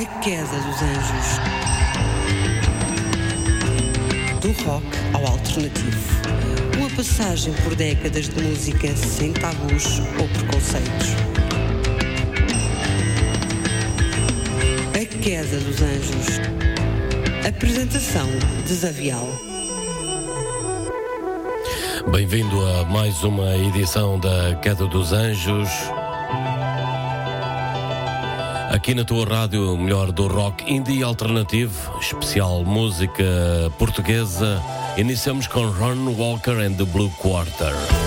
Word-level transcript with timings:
A 0.00 0.20
queda 0.20 0.46
dos 0.46 0.80
anjos. 0.80 1.26
Do 4.40 4.50
rock 4.64 4.86
ao 5.12 5.26
alternativo. 5.26 6.22
Uma 6.78 6.88
passagem 6.88 7.52
por 7.62 7.74
décadas 7.74 8.30
de 8.30 8.42
música 8.42 8.96
sem 8.96 9.34
tabus 9.34 9.98
ou 10.18 10.26
preconceitos. 10.28 11.08
A 14.94 15.22
queda 15.22 15.60
dos 15.60 15.82
anjos. 15.82 16.40
Apresentação 17.46 18.26
Desavial. 18.66 19.28
Bem-vindo 22.10 22.58
a 22.68 22.84
mais 22.86 23.22
uma 23.22 23.54
edição 23.54 24.18
da 24.18 24.54
Queda 24.62 24.86
dos 24.86 25.12
Anjos. 25.12 25.68
Aqui 28.90 28.96
na 28.96 29.04
tua 29.04 29.24
rádio, 29.24 29.78
melhor 29.78 30.10
do 30.10 30.26
rock 30.26 30.64
indie 30.68 31.04
alternativo, 31.04 31.96
especial 32.00 32.64
música 32.64 33.22
portuguesa. 33.78 34.60
Iniciamos 34.96 35.46
com 35.46 35.70
Ron 35.70 36.12
Walker 36.18 36.58
and 36.58 36.74
the 36.74 36.84
Blue 36.86 37.08
Quarter. 37.10 37.99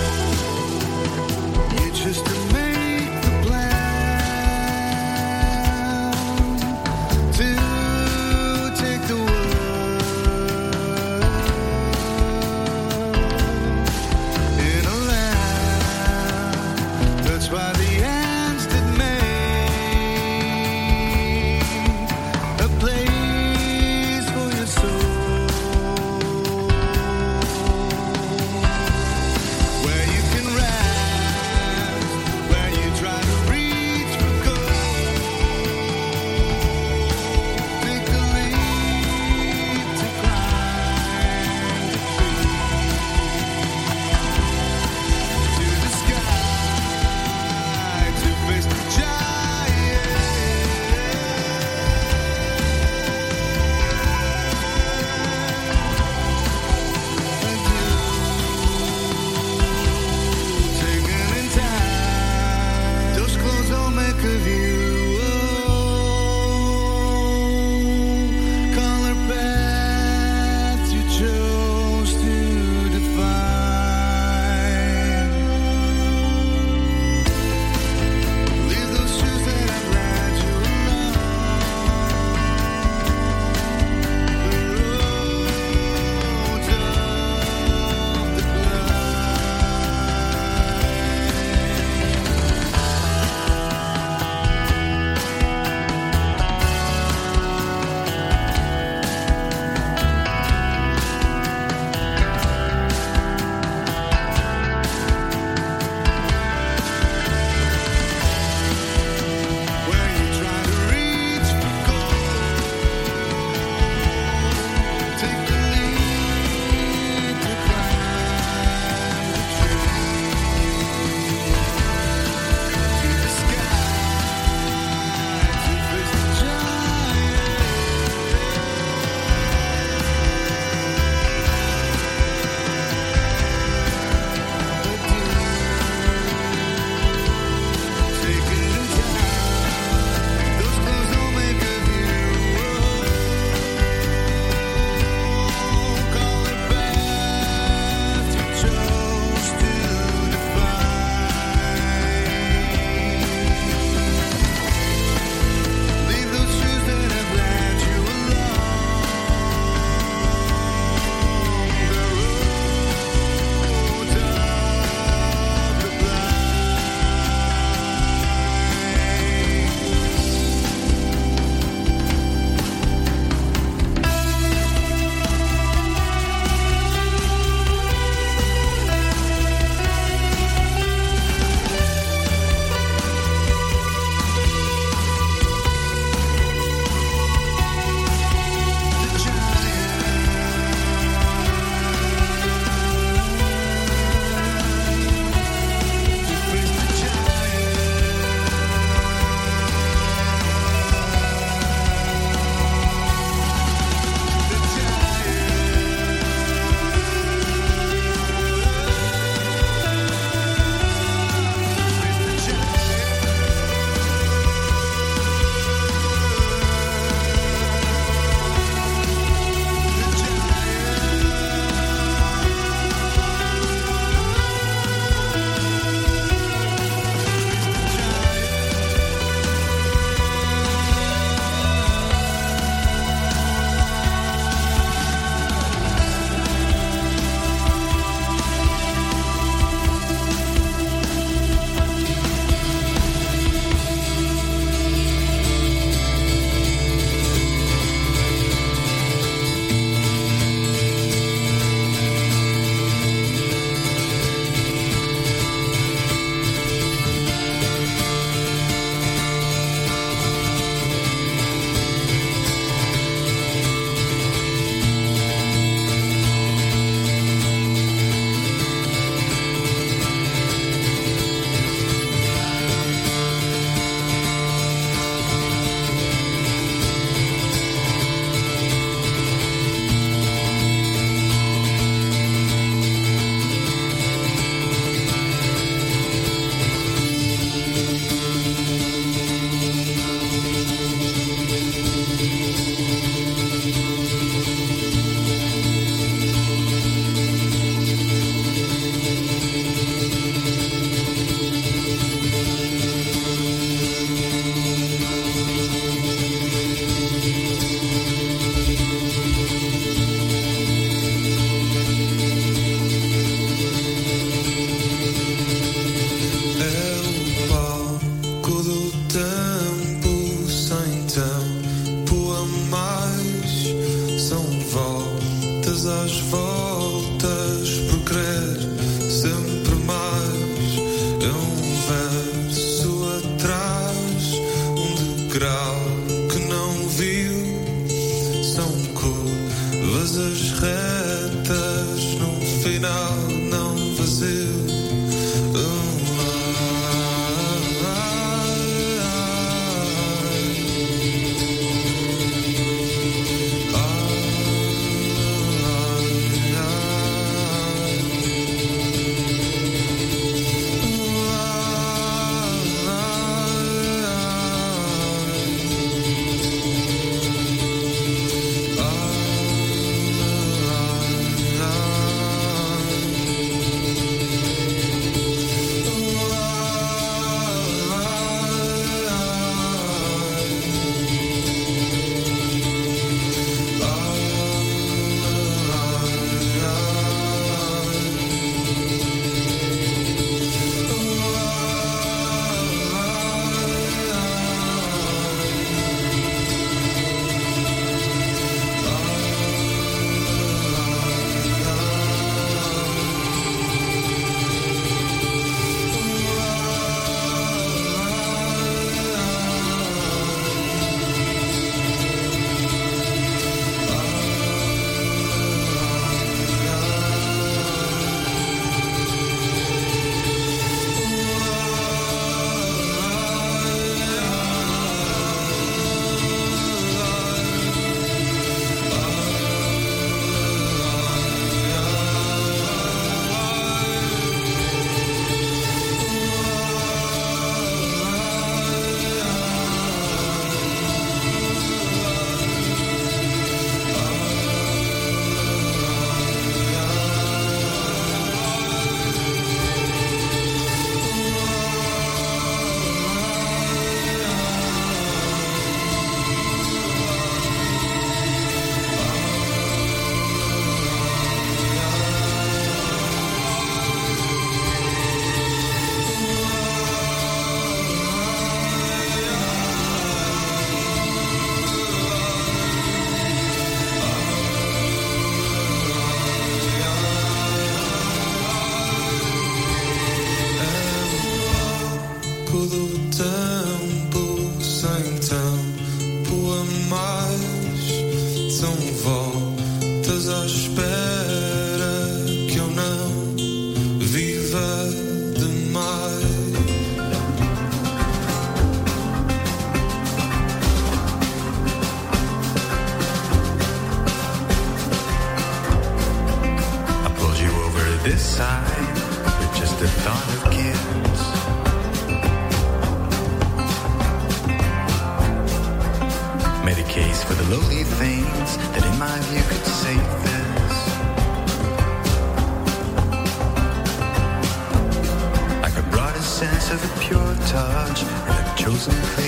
And 528.86 529.23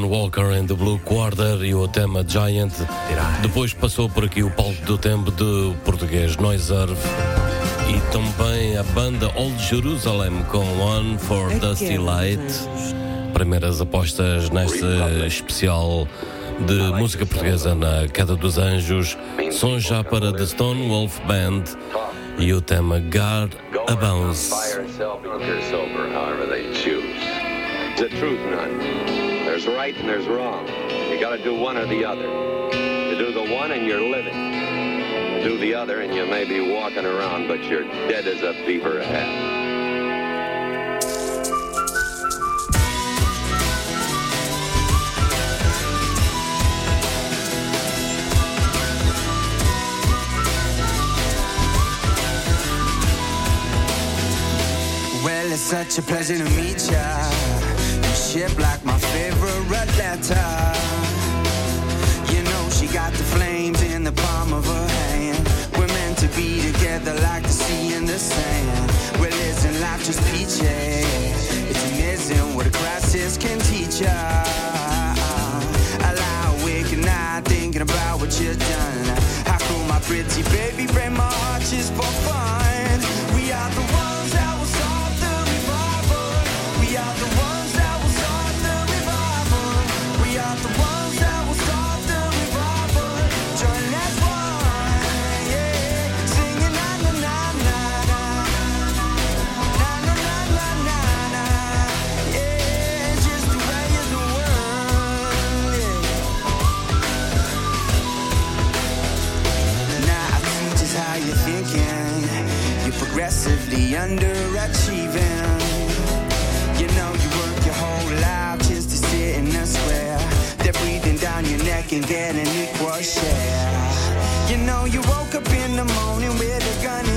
Ron 0.00 0.08
Walker 0.08 0.52
and 0.52 0.66
the 0.66 0.74
Blue 0.74 0.98
Quarter 1.00 1.62
e 1.62 1.74
o 1.74 1.86
tema 1.86 2.24
Giant. 2.26 2.72
Depois 3.42 3.74
passou 3.74 4.08
por 4.08 4.24
aqui 4.24 4.42
o 4.42 4.50
palco 4.50 4.80
do 4.86 4.96
tempo 4.96 5.30
de 5.30 5.74
português 5.84 6.36
Noiserve 6.36 6.96
e 7.88 8.00
também 8.10 8.78
a 8.78 8.82
banda 8.82 9.30
Old 9.36 9.58
Jerusalem 9.62 10.42
com 10.50 10.64
One 10.80 11.18
for 11.18 11.52
Dusty 11.58 11.98
Light. 11.98 12.40
Primeiras 13.34 13.80
apostas 13.80 14.48
neste 14.48 14.86
especial 15.26 16.08
de 16.66 16.74
música 16.98 17.26
portuguesa 17.26 17.74
na 17.74 18.08
Queda 18.08 18.36
dos 18.36 18.56
Anjos. 18.56 19.18
Som 19.52 19.78
já 19.78 20.02
para 20.02 20.32
The 20.32 20.46
Stone 20.46 20.88
Wolf 20.88 21.18
Band 21.26 21.64
e 22.38 22.54
o 22.54 22.60
tema 22.62 23.00
God 23.00 23.52
a 23.86 23.96
Bounce. 23.96 24.50
Fire, 24.50 24.88
self-drunk 24.96 25.44
and 30.00 30.08
there's 30.08 30.26
wrong. 30.26 30.66
You 31.10 31.20
got 31.20 31.36
to 31.36 31.42
do 31.42 31.54
one 31.54 31.76
or 31.76 31.84
the 31.84 32.04
other. 32.06 32.22
You 32.22 33.18
do 33.18 33.32
the 33.32 33.54
one 33.54 33.70
and 33.70 33.86
you're 33.86 34.00
living. 34.00 34.34
You 34.34 35.42
do 35.42 35.58
the 35.58 35.74
other 35.74 36.00
and 36.00 36.14
you 36.14 36.26
may 36.26 36.46
be 36.46 36.72
walking 36.72 37.04
around, 37.04 37.48
but 37.48 37.62
you're 37.64 37.84
dead 37.84 38.26
as 38.26 38.42
a 38.42 38.52
beaver 38.66 39.02
head. 39.02 39.28
Well, 55.22 55.52
it's 55.52 55.60
such 55.60 55.98
a 55.98 56.02
pleasure 56.02 56.38
to 56.38 56.44
meet 56.56 56.90
ya. 56.90 57.30
You 58.02 58.14
ship 58.14 58.58
like 58.58 58.82
favorite. 60.18 60.40
You 62.32 62.42
know 62.42 62.68
she 62.70 62.86
got 62.86 63.12
the 63.12 63.24
flames 63.24 63.82
in 63.82 64.04
the 64.04 64.12
palm 64.12 64.52
of 64.52 64.66
her 64.66 64.88
hand. 64.88 65.48
We're 65.76 65.86
meant 65.86 66.18
to 66.18 66.28
be 66.28 66.60
together 66.72 67.14
like 67.22 67.42
the 67.42 67.48
sea 67.48 67.94
and 67.94 68.08
the 68.08 68.18
sand. 68.18 68.90
Well, 69.20 69.32
isn't 69.32 69.80
life 69.80 70.04
just 70.04 70.22
peachy? 70.30 70.66
It's 71.70 71.84
amazing 71.92 72.54
what 72.54 72.66
a 72.66 72.70
crisis 72.70 73.36
can 73.36 73.58
teach 73.60 74.00
ya. 74.00 74.10
I 76.06 76.14
lie 76.14 76.60
awake 76.60 76.92
at 76.92 76.98
night 76.98 77.44
thinking 77.44 77.82
about 77.82 78.20
what 78.20 78.40
you've 78.40 78.58
done. 78.58 79.06
How 79.46 79.58
cool 79.58 79.84
my 79.84 80.00
pretty 80.00 80.42
baby 80.50 80.86
break 80.92 81.12
my 81.12 81.30
heart 81.32 81.62
just 81.62 81.92
for 81.94 82.02
fun. 82.26 82.59
Progressively 113.70 113.96
underachieving. 113.96 115.60
You 116.80 116.86
know 116.96 117.12
you 117.12 117.28
work 117.38 117.64
your 117.64 117.74
whole 117.74 118.10
life 118.20 118.58
just 118.68 118.90
to 118.90 118.96
sit 118.96 119.36
in 119.36 119.46
a 119.48 119.66
square. 119.66 120.18
They're 120.58 120.72
breathing 120.72 121.16
down 121.16 121.44
your 121.46 121.62
neck 121.64 121.92
and 121.92 122.06
getting 122.06 122.46
equal 122.46 122.92
share. 123.02 123.90
You 124.48 124.56
know 124.58 124.84
you 124.84 125.00
woke 125.02 125.34
up 125.34 125.48
in 125.50 125.76
the 125.76 125.84
morning 125.84 126.36
with 126.38 126.78
a 126.78 126.82
gun 126.82 127.09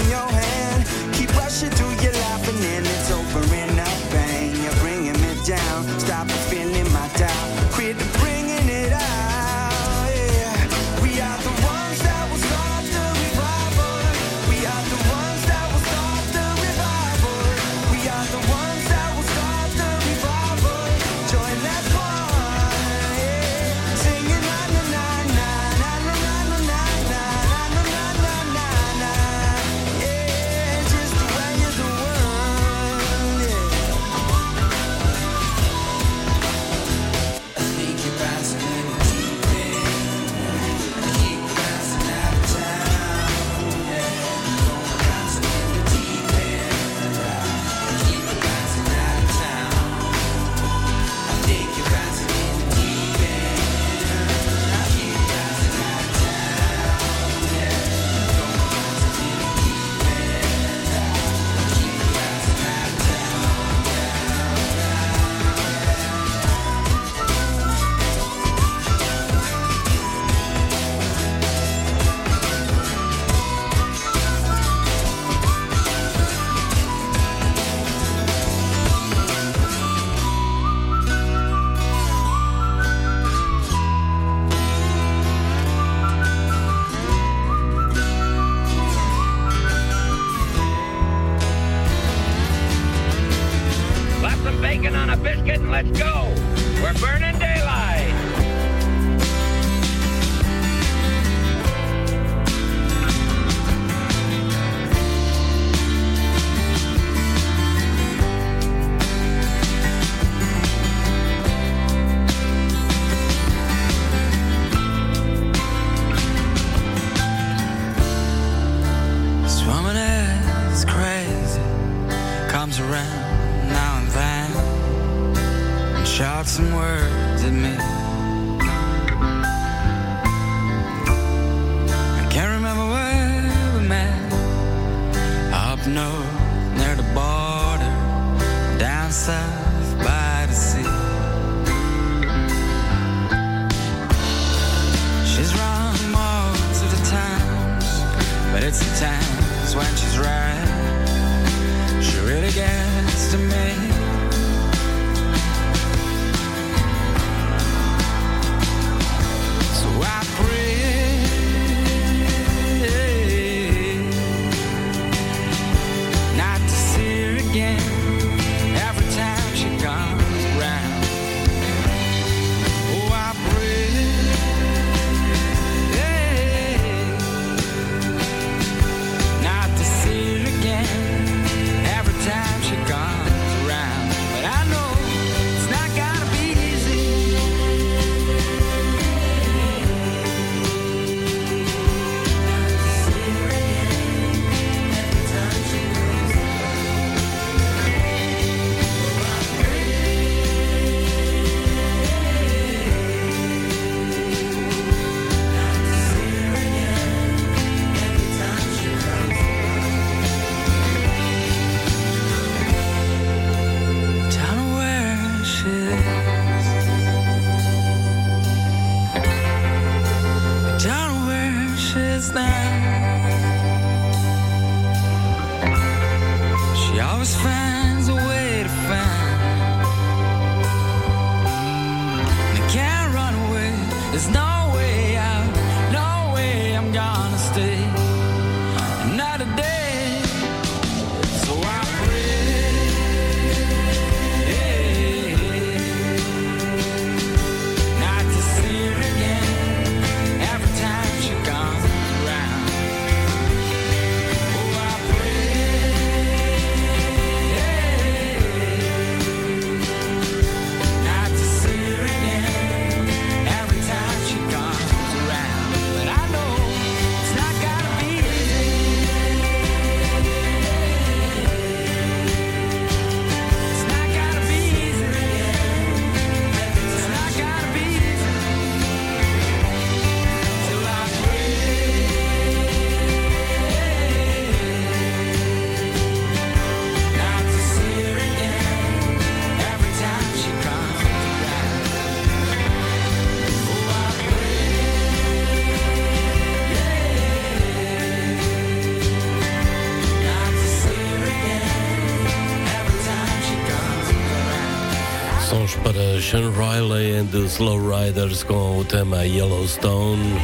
Riley 306.84 307.15
and 307.15 307.28
the 307.28 307.46
Slow 307.48 307.80
Riders 307.80 308.43
com 308.43 308.80
o 308.80 308.84
tema 308.84 309.26
Yellowstone. 309.26 310.36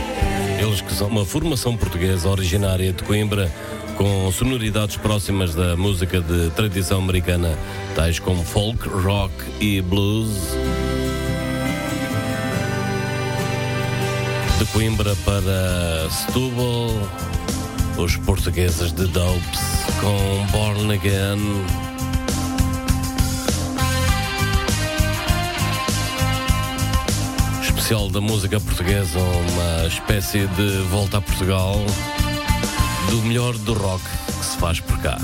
Eles 0.57 0.79
que 0.79 0.93
são 0.93 1.09
uma 1.09 1.25
formação 1.25 1.75
portuguesa 1.75 2.29
originária 2.29 2.93
de 2.93 3.03
Coimbra, 3.03 3.51
com 3.97 4.31
sonoridades 4.31 4.95
próximas 4.95 5.53
da 5.53 5.75
música 5.75 6.21
de 6.21 6.49
tradição 6.51 6.99
americana, 6.99 7.57
tais 7.93 8.19
como 8.19 8.41
folk, 8.41 8.87
rock 8.87 9.33
e 9.59 9.81
blues. 9.81 10.31
De 14.59 14.65
Coimbra 14.67 15.13
para 15.25 16.09
Setúbal, 16.09 16.89
os 17.97 18.15
portugueses 18.15 18.93
de 18.93 19.07
Dopes 19.07 19.59
com 19.99 20.45
Born 20.57 20.93
Again. 20.93 21.88
comercial 27.89 28.09
da 28.09 28.21
música 28.21 28.59
portuguesa, 28.59 29.17
uma 29.19 29.87
espécie 29.87 30.45
de 30.47 30.77
volta 30.91 31.17
a 31.17 31.21
Portugal 31.21 31.75
do 33.09 33.17
melhor 33.23 33.57
do 33.57 33.73
rock 33.73 34.03
que 34.27 34.45
se 34.45 34.57
faz 34.57 34.79
por 34.79 34.99
cá. 34.99 35.17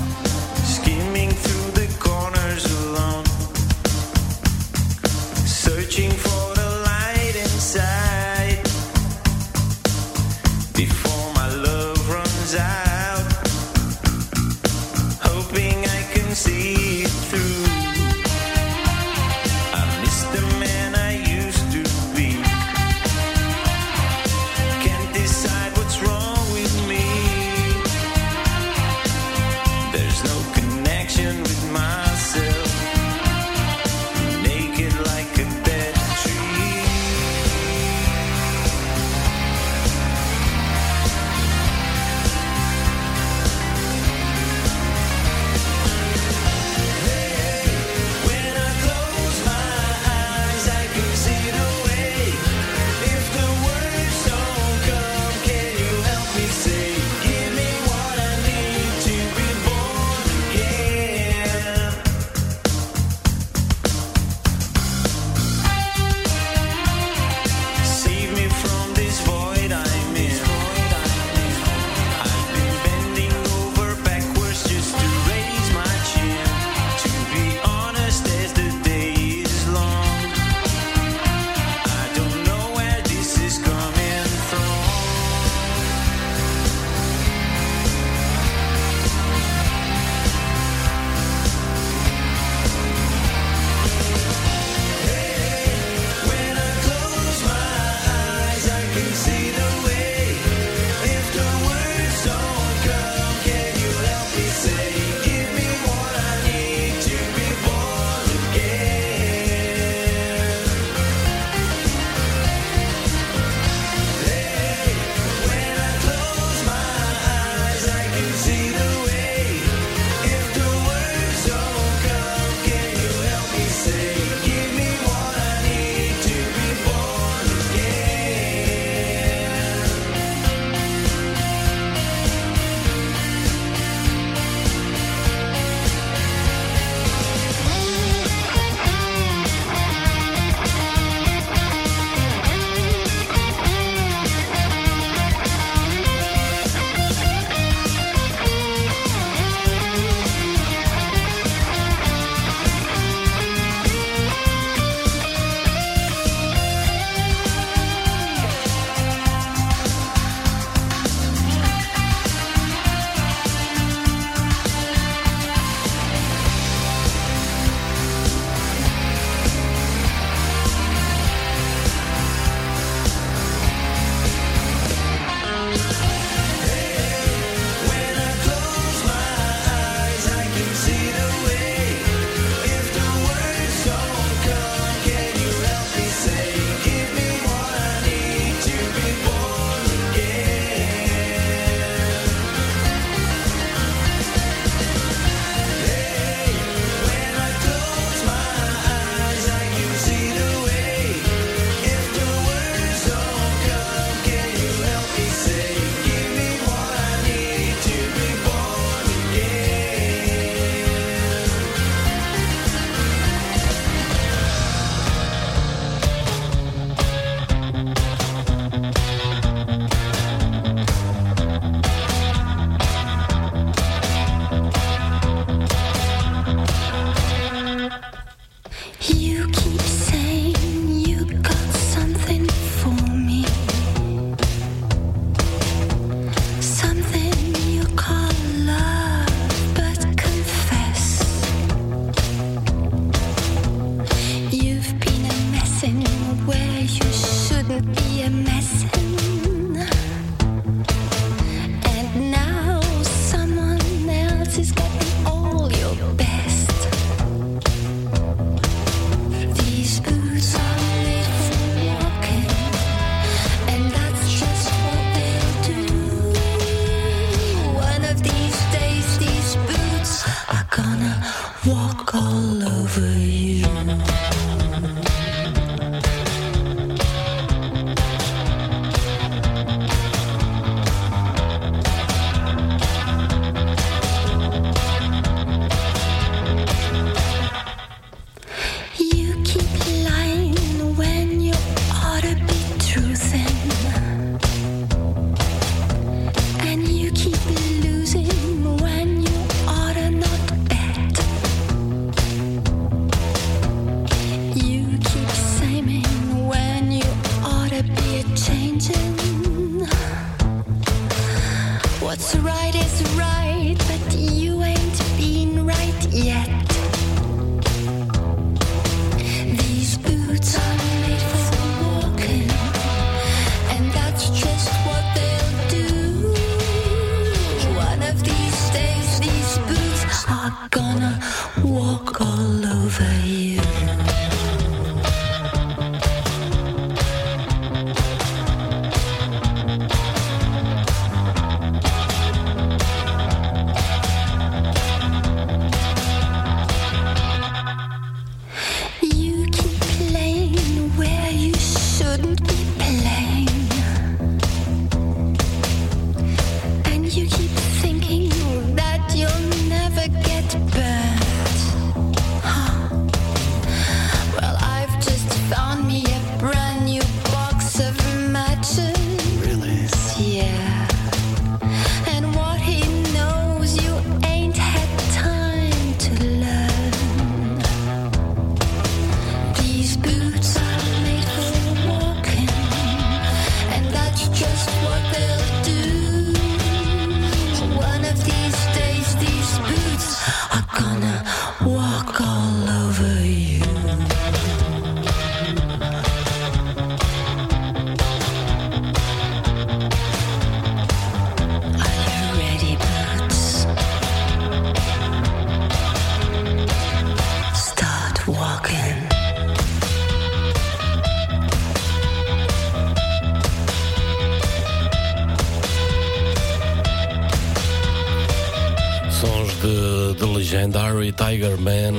Tiger 421.36 421.58
Man, 421.58 421.92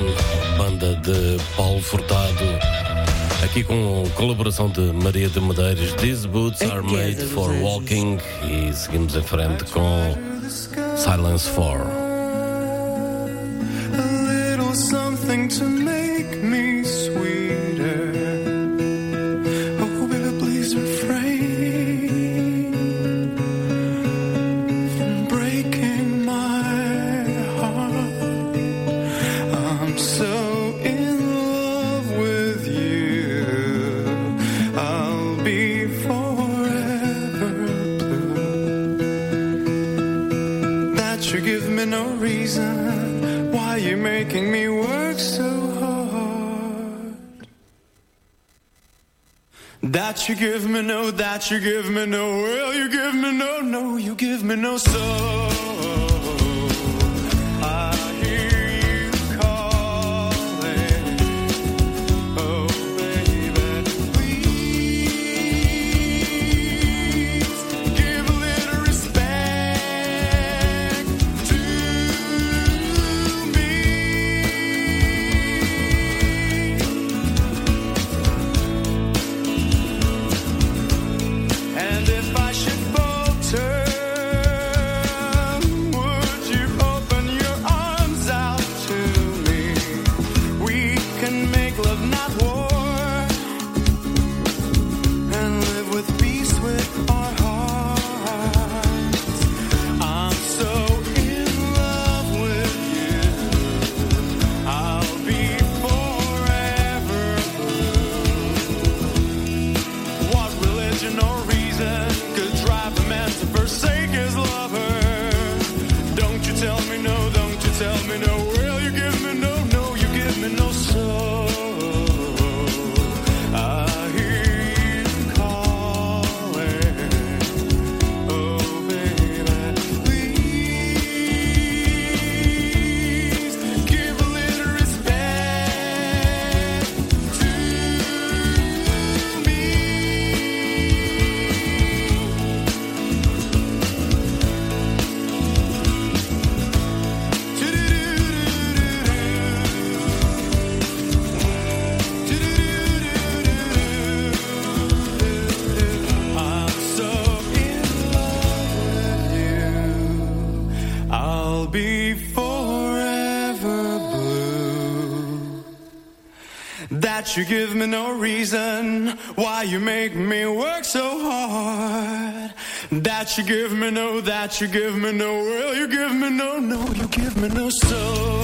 banda 0.57 0.95
de 0.95 1.37
Paulo 1.55 1.79
Furtado, 1.79 2.43
aqui 3.43 3.63
com 3.63 4.03
colaboração 4.15 4.67
de 4.67 4.81
Maria 4.91 5.29
de 5.29 5.39
Medeiros. 5.39 5.93
These 5.93 6.27
boots 6.27 6.63
are 6.63 6.81
made 6.81 7.23
for 7.23 7.51
walking. 7.61 8.17
E 8.49 8.73
seguimos 8.73 9.15
em 9.15 9.21
frente 9.21 9.63
com 9.65 10.17
Silence 10.97 11.47
4. 11.51 12.06
that 51.37 51.51
you 51.51 51.59
give 51.59 51.87
me 51.91 52.03
no 52.07 52.46
that 167.27 167.35
you 167.35 167.43
give 167.43 167.75
me 167.75 167.85
no 167.85 168.17
reason 168.17 169.09
why 169.35 169.61
you 169.63 169.81
make 169.81 170.15
me 170.15 170.45
work 170.45 170.85
so 170.85 171.19
hard. 171.19 172.53
That 172.89 173.37
you 173.37 173.43
give 173.43 173.73
me 173.73 173.91
no, 173.91 174.21
that 174.21 174.61
you 174.61 174.69
give 174.69 174.95
me 174.95 175.11
no, 175.11 175.33
will 175.35 175.75
you 175.75 175.89
give 175.89 176.15
me 176.15 176.29
no, 176.29 176.57
no, 176.57 176.87
you 176.93 177.05
give 177.09 177.35
me 177.35 177.49
no 177.49 177.69
soul. 177.69 178.36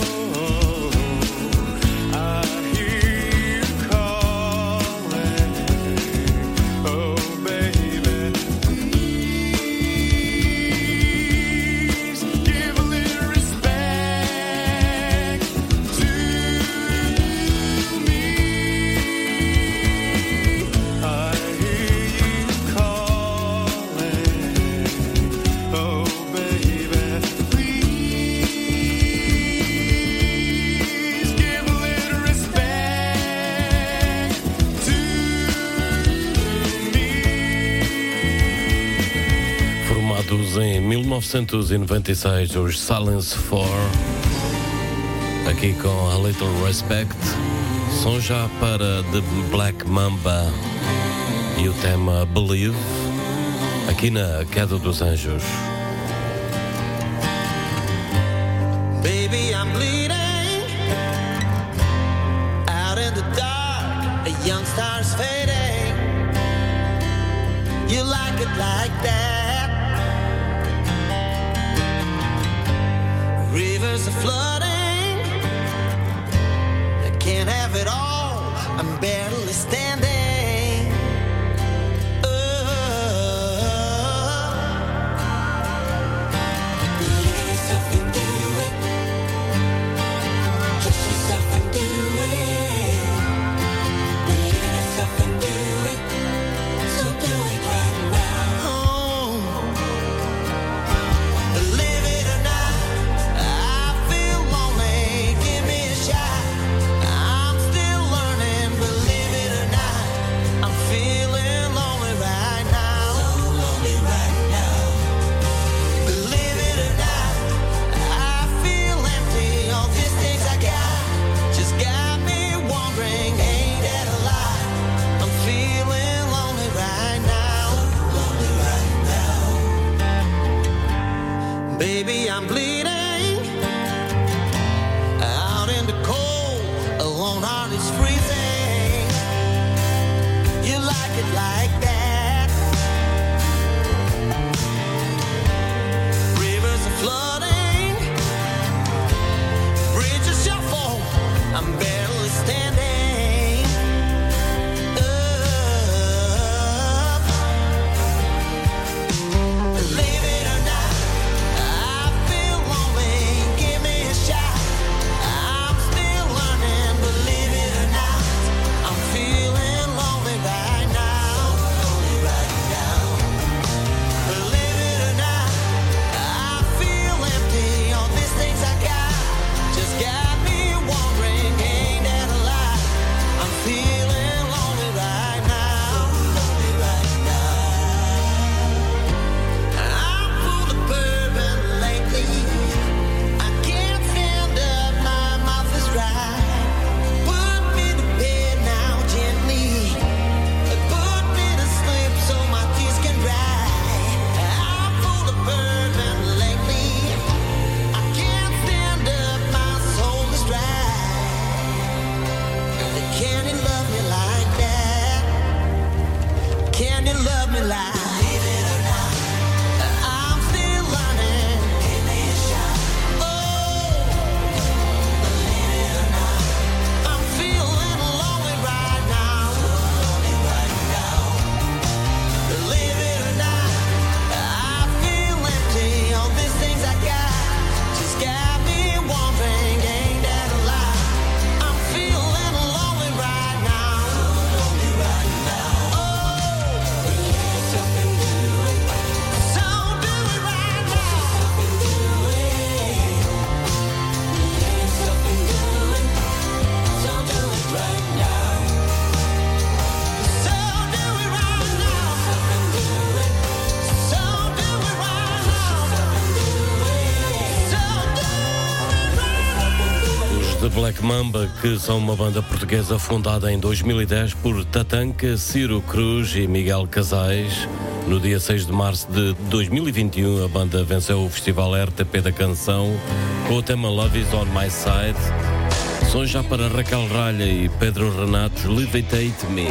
1996, 41.34 42.56
os 42.58 42.80
Silence 42.80 43.36
4, 43.50 43.67
aqui 45.50 45.74
com 45.74 46.12
A 46.12 46.28
Little 46.28 46.63
Respect, 46.63 47.15
são 48.04 48.22
já 48.22 48.48
para 48.60 49.02
The 49.12 49.22
Black 49.50 49.84
Mamba 49.88 50.46
e 51.58 51.67
o 51.67 51.74
tema 51.82 52.24
Believe, 52.28 52.78
aqui 53.89 54.12
na 54.12 54.46
Queda 54.46 54.78
dos 54.78 55.02
Anjos. 55.02 55.73
Black 270.84 271.02
Mamba, 271.02 271.50
que 271.62 271.80
são 271.80 271.98
uma 271.98 272.14
banda 272.14 272.42
portuguesa 272.42 273.00
fundada 273.00 273.50
em 273.50 273.58
2010 273.58 274.34
por 274.34 274.66
Tatanka, 274.66 275.38
Ciro 275.38 275.82
Cruz 275.82 276.36
e 276.36 276.46
Miguel 276.46 276.86
Casais. 276.92 277.70
No 278.06 278.20
dia 278.20 278.38
6 278.38 278.66
de 278.66 278.74
março 278.74 279.10
de 279.10 279.34
2021, 279.50 280.44
a 280.44 280.48
banda 280.50 280.84
venceu 280.84 281.24
o 281.24 281.30
Festival 281.30 281.72
RTP 281.86 282.20
da 282.22 282.34
Canção 282.34 282.94
com 283.48 283.54
o 283.54 283.64
tema 283.64 283.88
Love 283.88 284.20
is 284.20 284.34
on 284.34 284.44
My 284.48 284.70
Side. 284.70 286.12
Sons 286.12 286.30
já 286.30 286.44
para 286.44 286.68
Raquel 286.68 287.08
Ralha 287.08 287.46
e 287.46 287.70
Pedro 287.80 288.14
Renato, 288.20 288.70
Levitate 288.70 289.46
Me. 289.52 289.70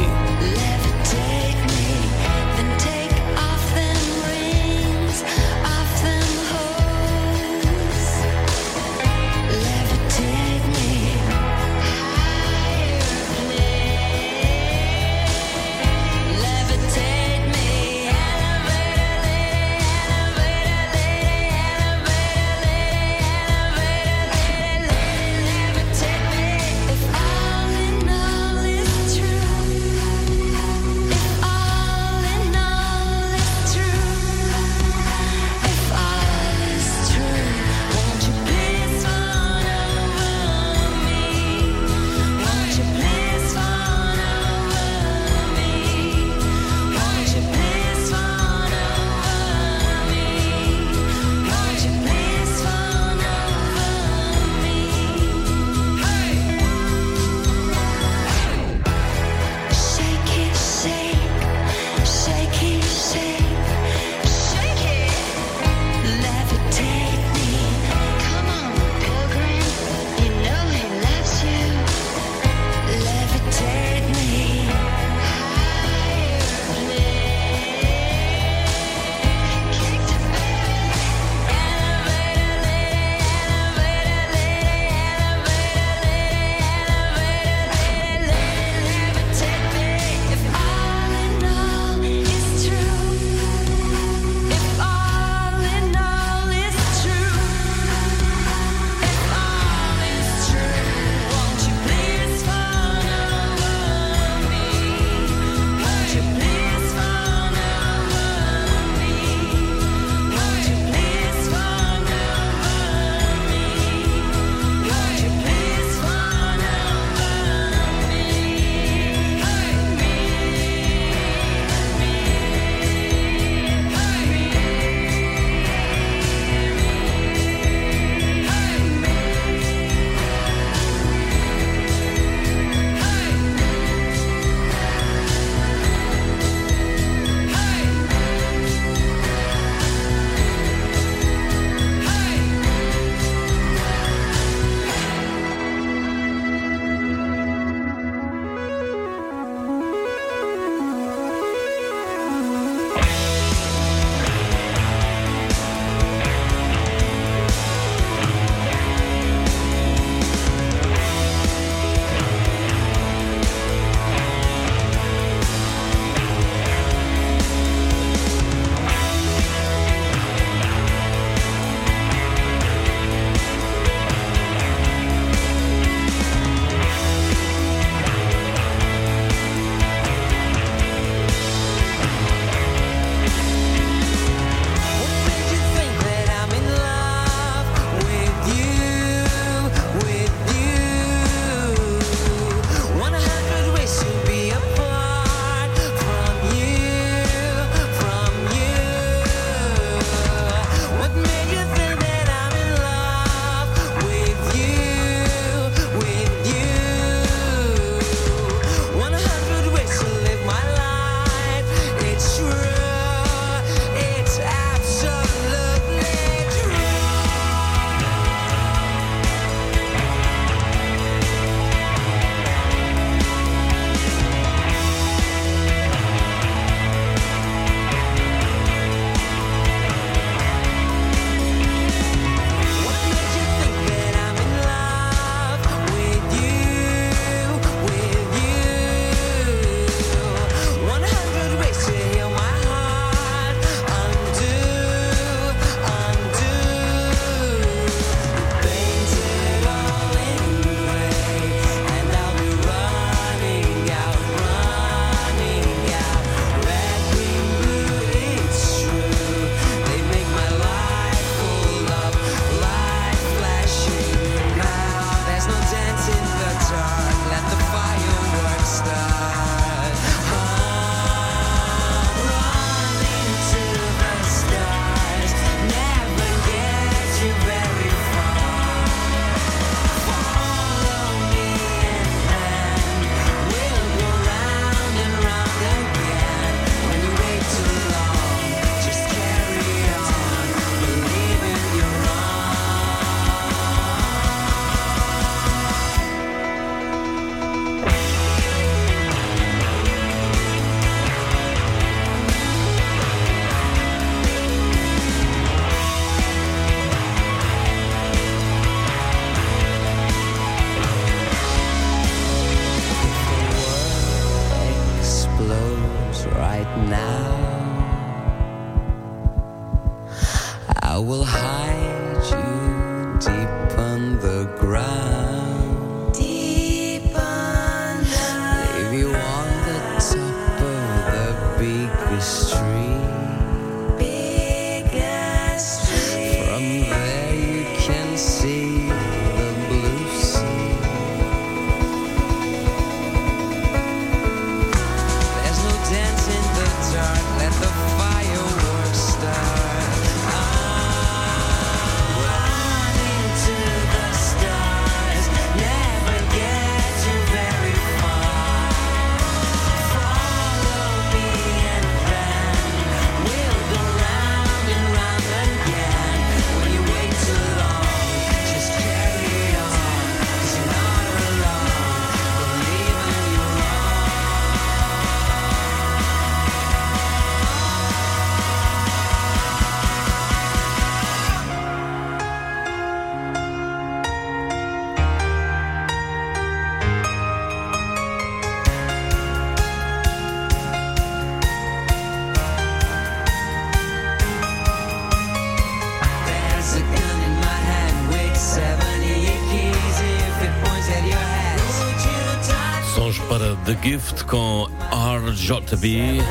Para 403.33 403.55
The 403.65 403.75
Gift 403.81 404.25
com 404.25 404.69
RJB, 404.91 406.21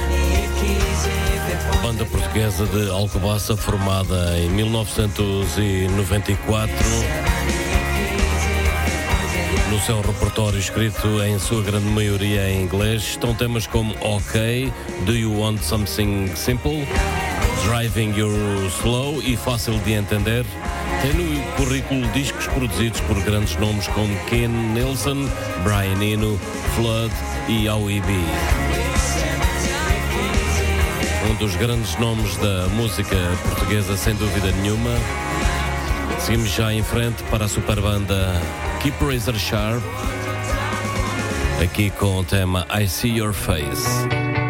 banda 1.83 2.05
portuguesa 2.05 2.65
de 2.67 2.91
Alcobaça 2.91 3.57
formada 3.57 4.39
em 4.39 4.49
1994. 4.51 6.77
No 9.69 9.81
seu 9.81 10.01
repertório 10.01 10.61
escrito 10.61 11.21
em 11.25 11.41
sua 11.41 11.61
grande 11.63 11.87
maioria 11.87 12.49
em 12.49 12.63
inglês 12.63 13.03
estão 13.03 13.35
temas 13.35 13.67
como 13.67 13.97
OK, 14.01 14.73
Do 15.05 15.13
You 15.13 15.41
Want 15.41 15.61
Something 15.61 16.29
Simple, 16.37 16.87
Driving 17.67 18.17
You 18.17 18.31
Slow 18.79 19.21
e 19.23 19.37
Fácil 19.37 19.77
de 19.81 19.95
Entender. 19.95 20.47
Tem 21.01 21.13
no 21.15 21.43
currículo 21.57 22.07
discos 22.13 22.47
produzidos 22.49 23.01
por 23.01 23.21
grandes 23.23 23.57
nomes 23.57 23.89
como 23.89 24.15
Ken 24.27 24.49
Nelson, 24.49 25.29
Brian 25.65 26.03
Eno, 26.03 26.39
Flood 26.75 27.13
e 27.49 27.69
OEB. 27.69 28.09
Um 31.31 31.35
dos 31.37 31.57
grandes 31.57 31.97
nomes 31.99 32.37
da 32.37 32.67
música 32.75 33.17
portuguesa, 33.49 33.97
sem 33.97 34.15
dúvida 34.15 34.51
nenhuma. 34.61 34.91
Seguimos 36.19 36.51
já 36.51 36.73
em 36.73 36.83
frente 36.83 37.23
para 37.31 37.47
a 37.47 37.49
super 37.49 37.81
banda 37.81 38.41
Keep 38.81 39.05
Razor 39.05 39.37
Sharp, 39.37 39.83
aqui 41.63 41.91
com 41.91 42.19
o 42.19 42.25
tema 42.25 42.67
I 42.71 42.87
See 42.87 43.17
Your 43.17 43.33
Face. 43.33 44.42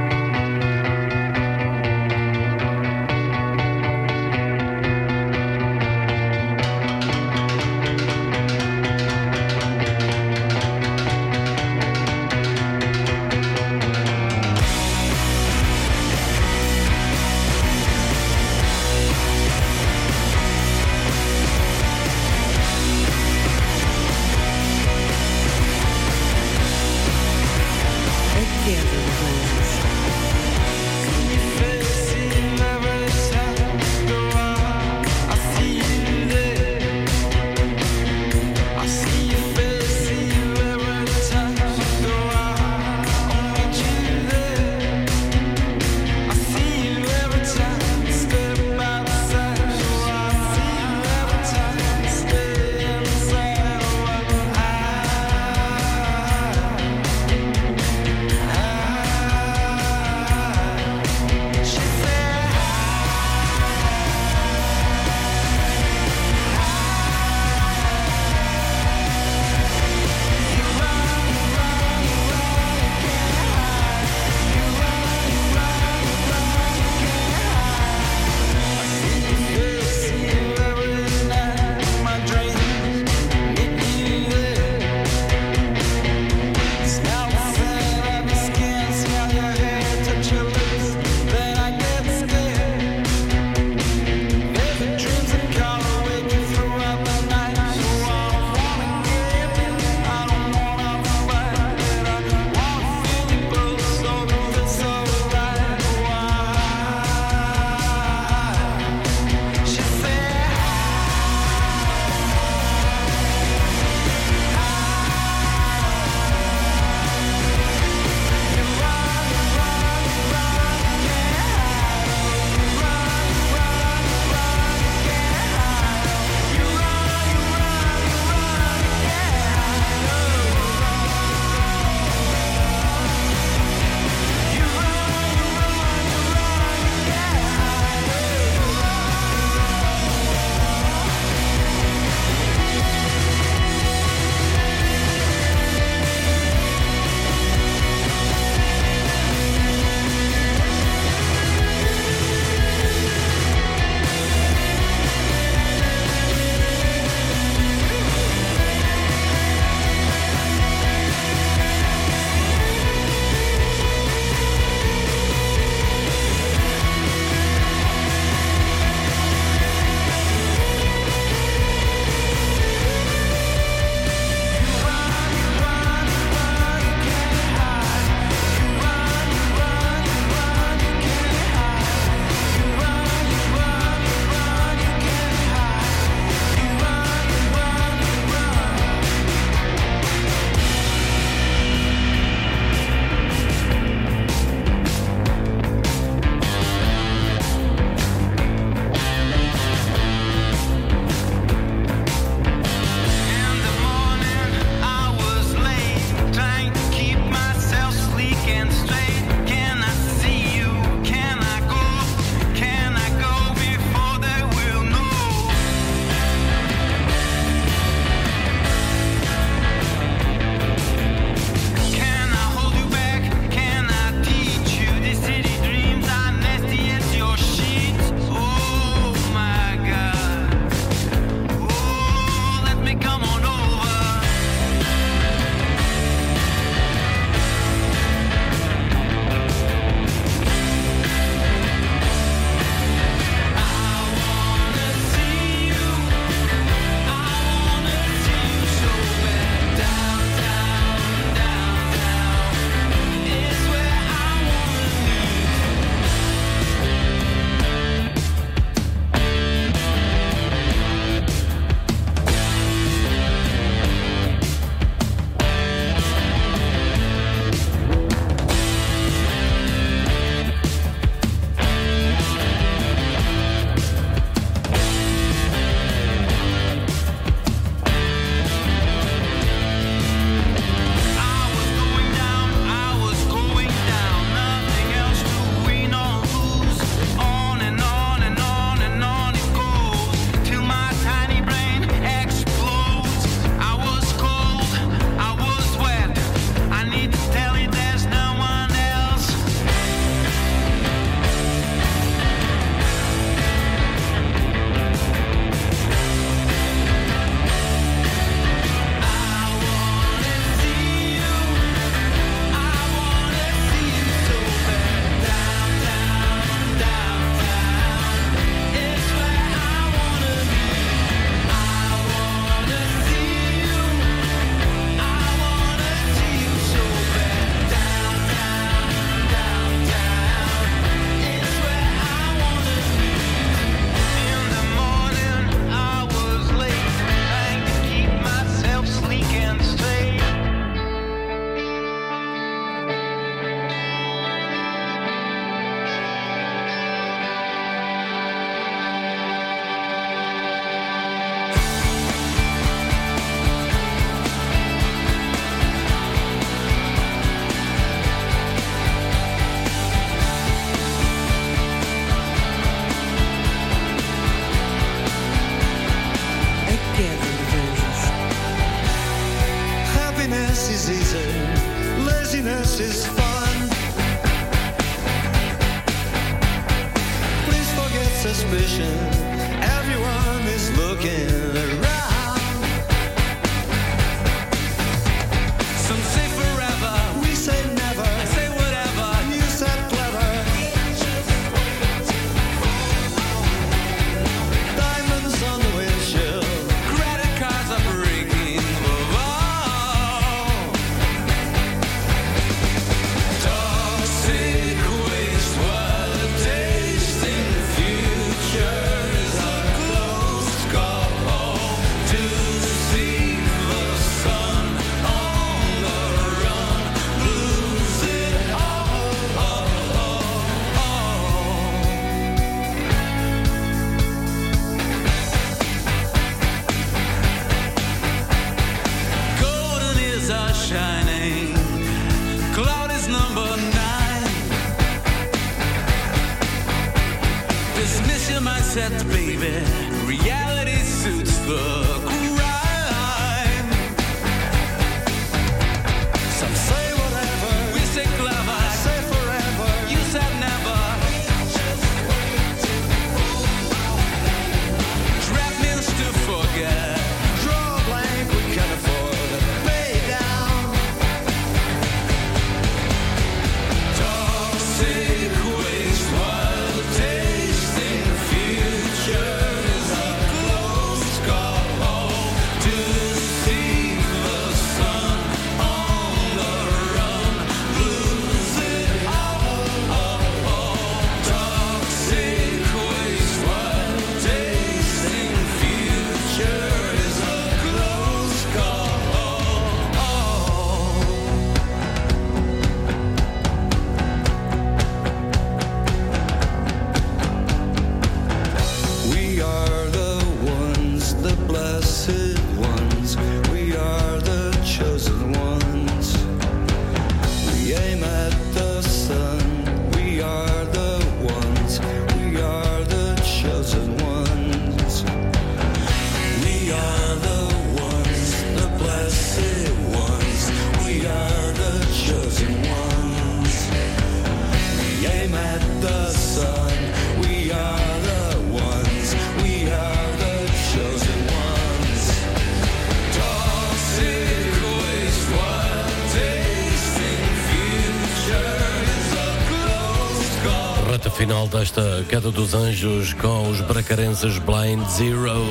final 541.23 541.47
desta 541.47 542.05
Queda 542.09 542.33
dos 542.33 542.53
Anjos 542.53 543.13
com 543.13 543.49
os 543.49 543.61
bracarenses 543.61 544.39
Blind 544.39 544.85
Zero. 544.89 545.47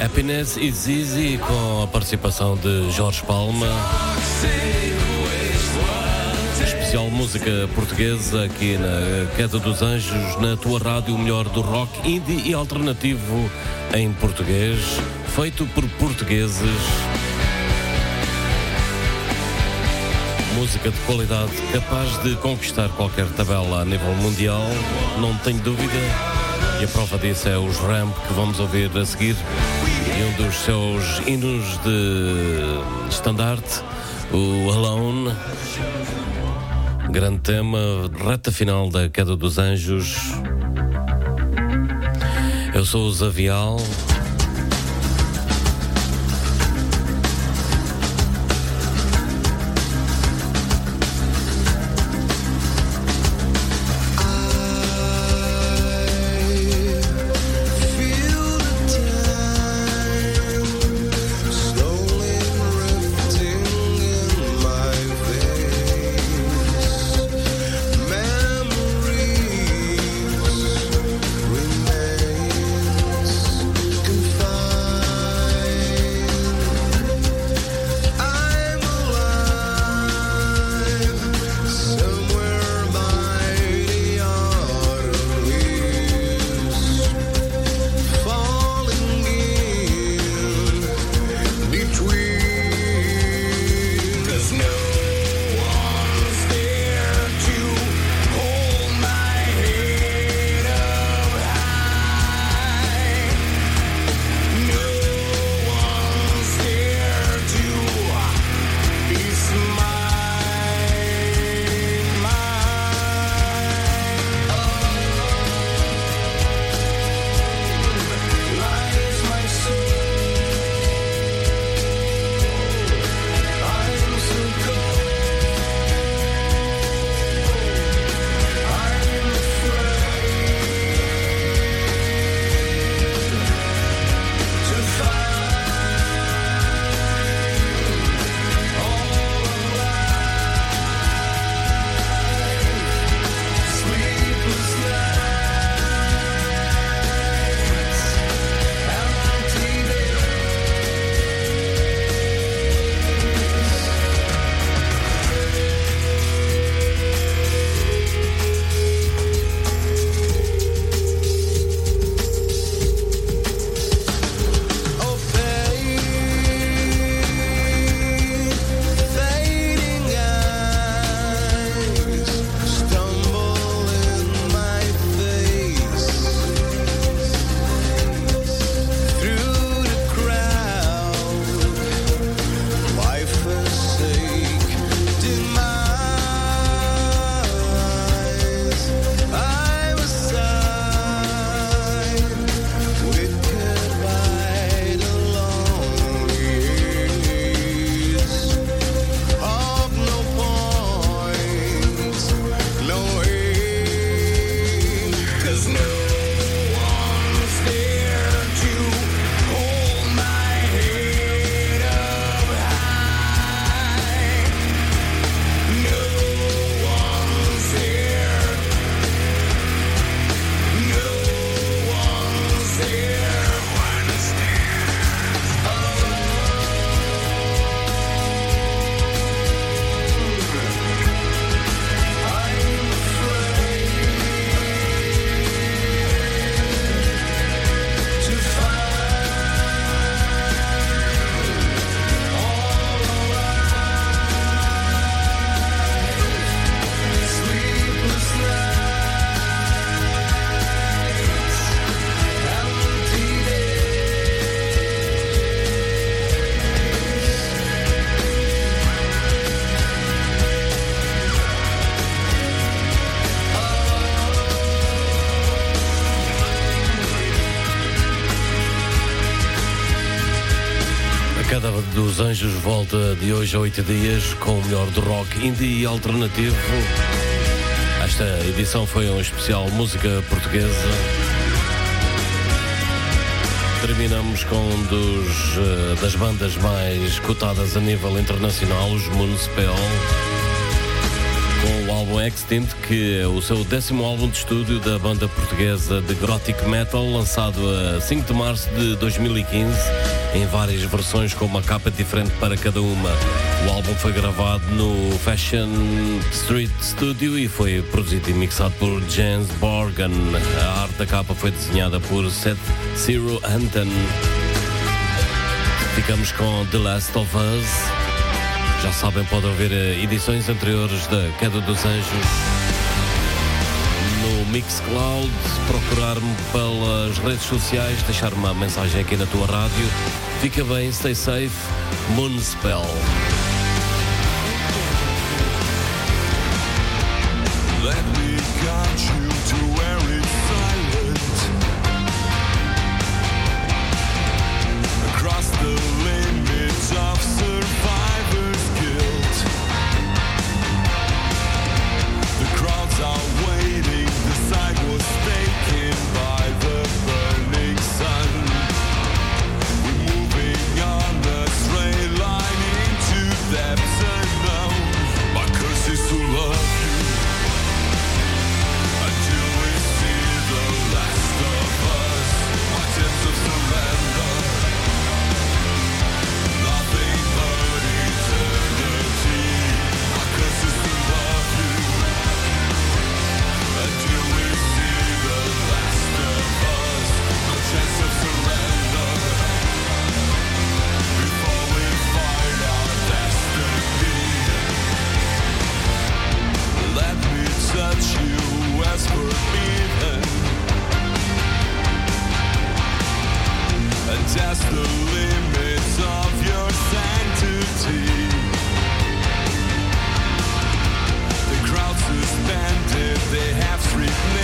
Happiness 0.00 0.56
is 0.56 0.86
Easy 0.86 1.38
com 1.38 1.82
a 1.82 1.88
participação 1.88 2.56
de 2.56 2.88
Jorge 2.92 3.20
Palma. 3.24 3.66
Especial 6.62 7.10
música 7.10 7.50
portuguesa 7.74 8.44
aqui 8.44 8.78
na 8.78 9.28
Queda 9.34 9.58
dos 9.58 9.82
Anjos, 9.82 10.40
na 10.40 10.56
tua 10.56 10.78
rádio, 10.78 11.16
o 11.16 11.18
melhor 11.18 11.48
do 11.48 11.60
rock 11.60 12.08
indie 12.08 12.48
e 12.48 12.54
alternativo 12.54 13.50
em 13.92 14.12
português, 14.12 14.78
feito 15.34 15.66
por 15.74 15.84
portugueses. 15.98 17.17
música 20.58 20.90
de 20.90 20.98
qualidade 21.02 21.52
capaz 21.72 22.20
de 22.24 22.34
conquistar 22.36 22.88
qualquer 22.90 23.26
tabela 23.36 23.82
a 23.82 23.84
nível 23.84 24.12
mundial, 24.16 24.64
não 25.20 25.32
tenho 25.38 25.60
dúvida. 25.60 25.92
E 26.80 26.84
a 26.84 26.88
prova 26.88 27.16
disso 27.16 27.48
é 27.48 27.56
os 27.56 27.76
Ramp 27.76 28.12
que 28.26 28.32
vamos 28.32 28.58
ouvir 28.58 28.90
a 28.98 29.06
seguir 29.06 29.36
e 30.18 30.24
um 30.24 30.44
dos 30.44 30.56
seus 30.56 31.20
hinos 31.28 31.64
de 31.84 33.08
estandarte, 33.08 33.82
o 34.32 34.72
Alone. 34.72 35.32
Grande 37.10 37.38
tema, 37.38 37.78
reta 38.26 38.50
final 38.50 38.90
da 38.90 39.08
Queda 39.08 39.36
dos 39.36 39.58
Anjos. 39.58 40.16
Eu 42.74 42.84
sou 42.84 43.06
o 43.06 43.12
Zavial. 43.12 43.78
Anjos 272.38 272.54
volta 272.62 273.16
de 273.16 273.32
hoje 273.32 273.56
a 273.56 273.58
oito 273.58 273.82
dias 273.82 274.32
com 274.34 274.60
o 274.60 274.64
melhor 274.64 274.86
do 274.92 275.00
rock 275.00 275.44
indie 275.44 275.80
e 275.80 275.84
alternativo. 275.84 276.54
Esta 278.04 278.46
edição 278.46 278.86
foi 278.86 279.10
um 279.10 279.20
especial 279.20 279.68
música 279.70 280.22
portuguesa. 280.28 280.88
Terminamos 283.80 284.44
com 284.44 284.54
um 284.54 284.82
dos, 284.84 285.56
eh, 285.56 286.00
das 286.00 286.14
bandas 286.14 286.56
mais 286.58 287.18
cotadas 287.18 287.76
a 287.76 287.80
nível 287.80 288.16
internacional, 288.20 288.88
os 288.92 289.08
Municipal, 289.08 289.74
com 291.62 291.90
o 291.90 291.94
álbum 291.94 292.20
Extinct, 292.20 292.74
que 292.86 293.20
é 293.20 293.26
o 293.26 293.40
seu 293.40 293.64
décimo 293.64 294.04
álbum 294.04 294.28
de 294.28 294.38
estúdio 294.38 294.78
da 294.80 294.98
banda 294.98 295.28
portuguesa 295.28 296.00
de 296.00 296.14
Gothic 296.14 296.64
Metal, 296.66 297.04
lançado 297.10 297.60
a 297.68 298.00
5 298.00 298.26
de 298.26 298.32
março 298.32 298.68
de 298.70 298.96
2015, 298.96 299.70
em 300.34 300.46
várias 300.46 300.82
versões 300.82 301.34
com 301.34 301.44
uma 301.44 301.62
capa 301.62 301.90
diferente 301.90 302.30
para 302.40 302.56
cada 302.56 302.80
uma. 302.80 303.10
O 303.66 303.70
álbum 303.70 303.94
foi 303.94 304.12
gravado 304.12 304.64
no 304.72 305.18
Fashion 305.18 305.68
Street 306.32 306.70
Studio 306.80 307.38
e 307.38 307.48
foi 307.48 307.82
produzido 307.90 308.30
e 308.30 308.34
mixado 308.34 308.74
por 308.78 309.02
James 309.10 309.48
Borgen. 309.58 310.12
A 310.62 310.82
arte 310.82 310.94
da 310.94 311.06
capa 311.06 311.34
foi 311.34 311.50
desenhada 311.50 311.98
por 312.00 312.30
Seth 312.30 312.58
Zero 312.96 313.40
Anton. 313.44 313.88
Ficamos 315.94 316.32
com 316.32 316.66
The 316.66 316.78
Last 316.78 317.18
of 317.18 317.30
Us. 317.36 318.07
Já 318.82 318.92
sabem, 318.92 319.24
podem 319.24 319.50
ouvir 319.50 319.72
eh, 319.72 320.02
edições 320.02 320.48
anteriores 320.48 321.06
da 321.08 321.28
Queda 321.38 321.60
dos 321.60 321.84
Anjos 321.84 322.58
no 324.22 324.46
Mixcloud, 324.46 325.30
procurar-me 325.66 326.34
pelas 326.52 327.18
redes 327.18 327.42
sociais, 327.42 328.02
deixar 328.02 328.32
uma 328.32 328.54
mensagem 328.54 329.00
aqui 329.00 329.16
na 329.16 329.26
tua 329.26 329.46
rádio. 329.46 329.86
Fica 330.40 330.64
bem, 330.64 330.92
stay 330.92 331.14
safe, 331.14 331.50
Moonspell. 332.14 332.86
everything. 413.98 414.37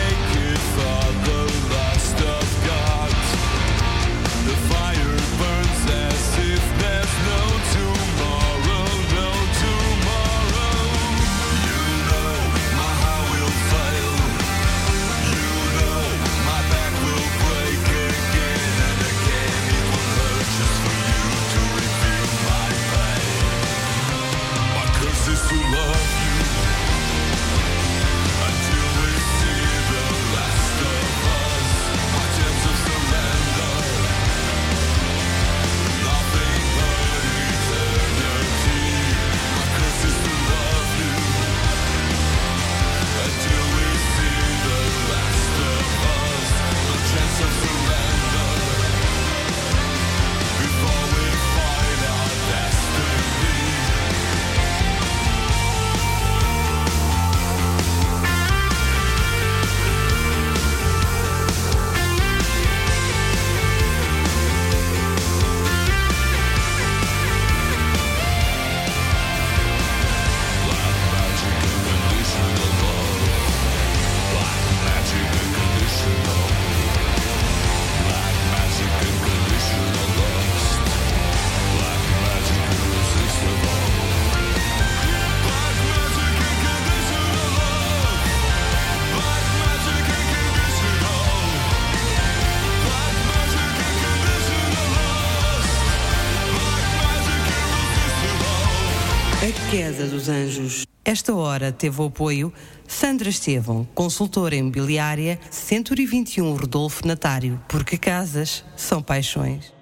Teve 101.74 102.00
o 102.00 102.06
apoio 102.06 102.52
Sandra 102.88 103.28
Estevão, 103.28 103.86
consultora 103.94 104.54
imobiliária 104.54 105.38
121 105.50 106.54
Rodolfo 106.54 107.06
Natário, 107.06 107.60
porque 107.68 107.98
casas 107.98 108.64
são 108.76 109.02
paixões. 109.02 109.73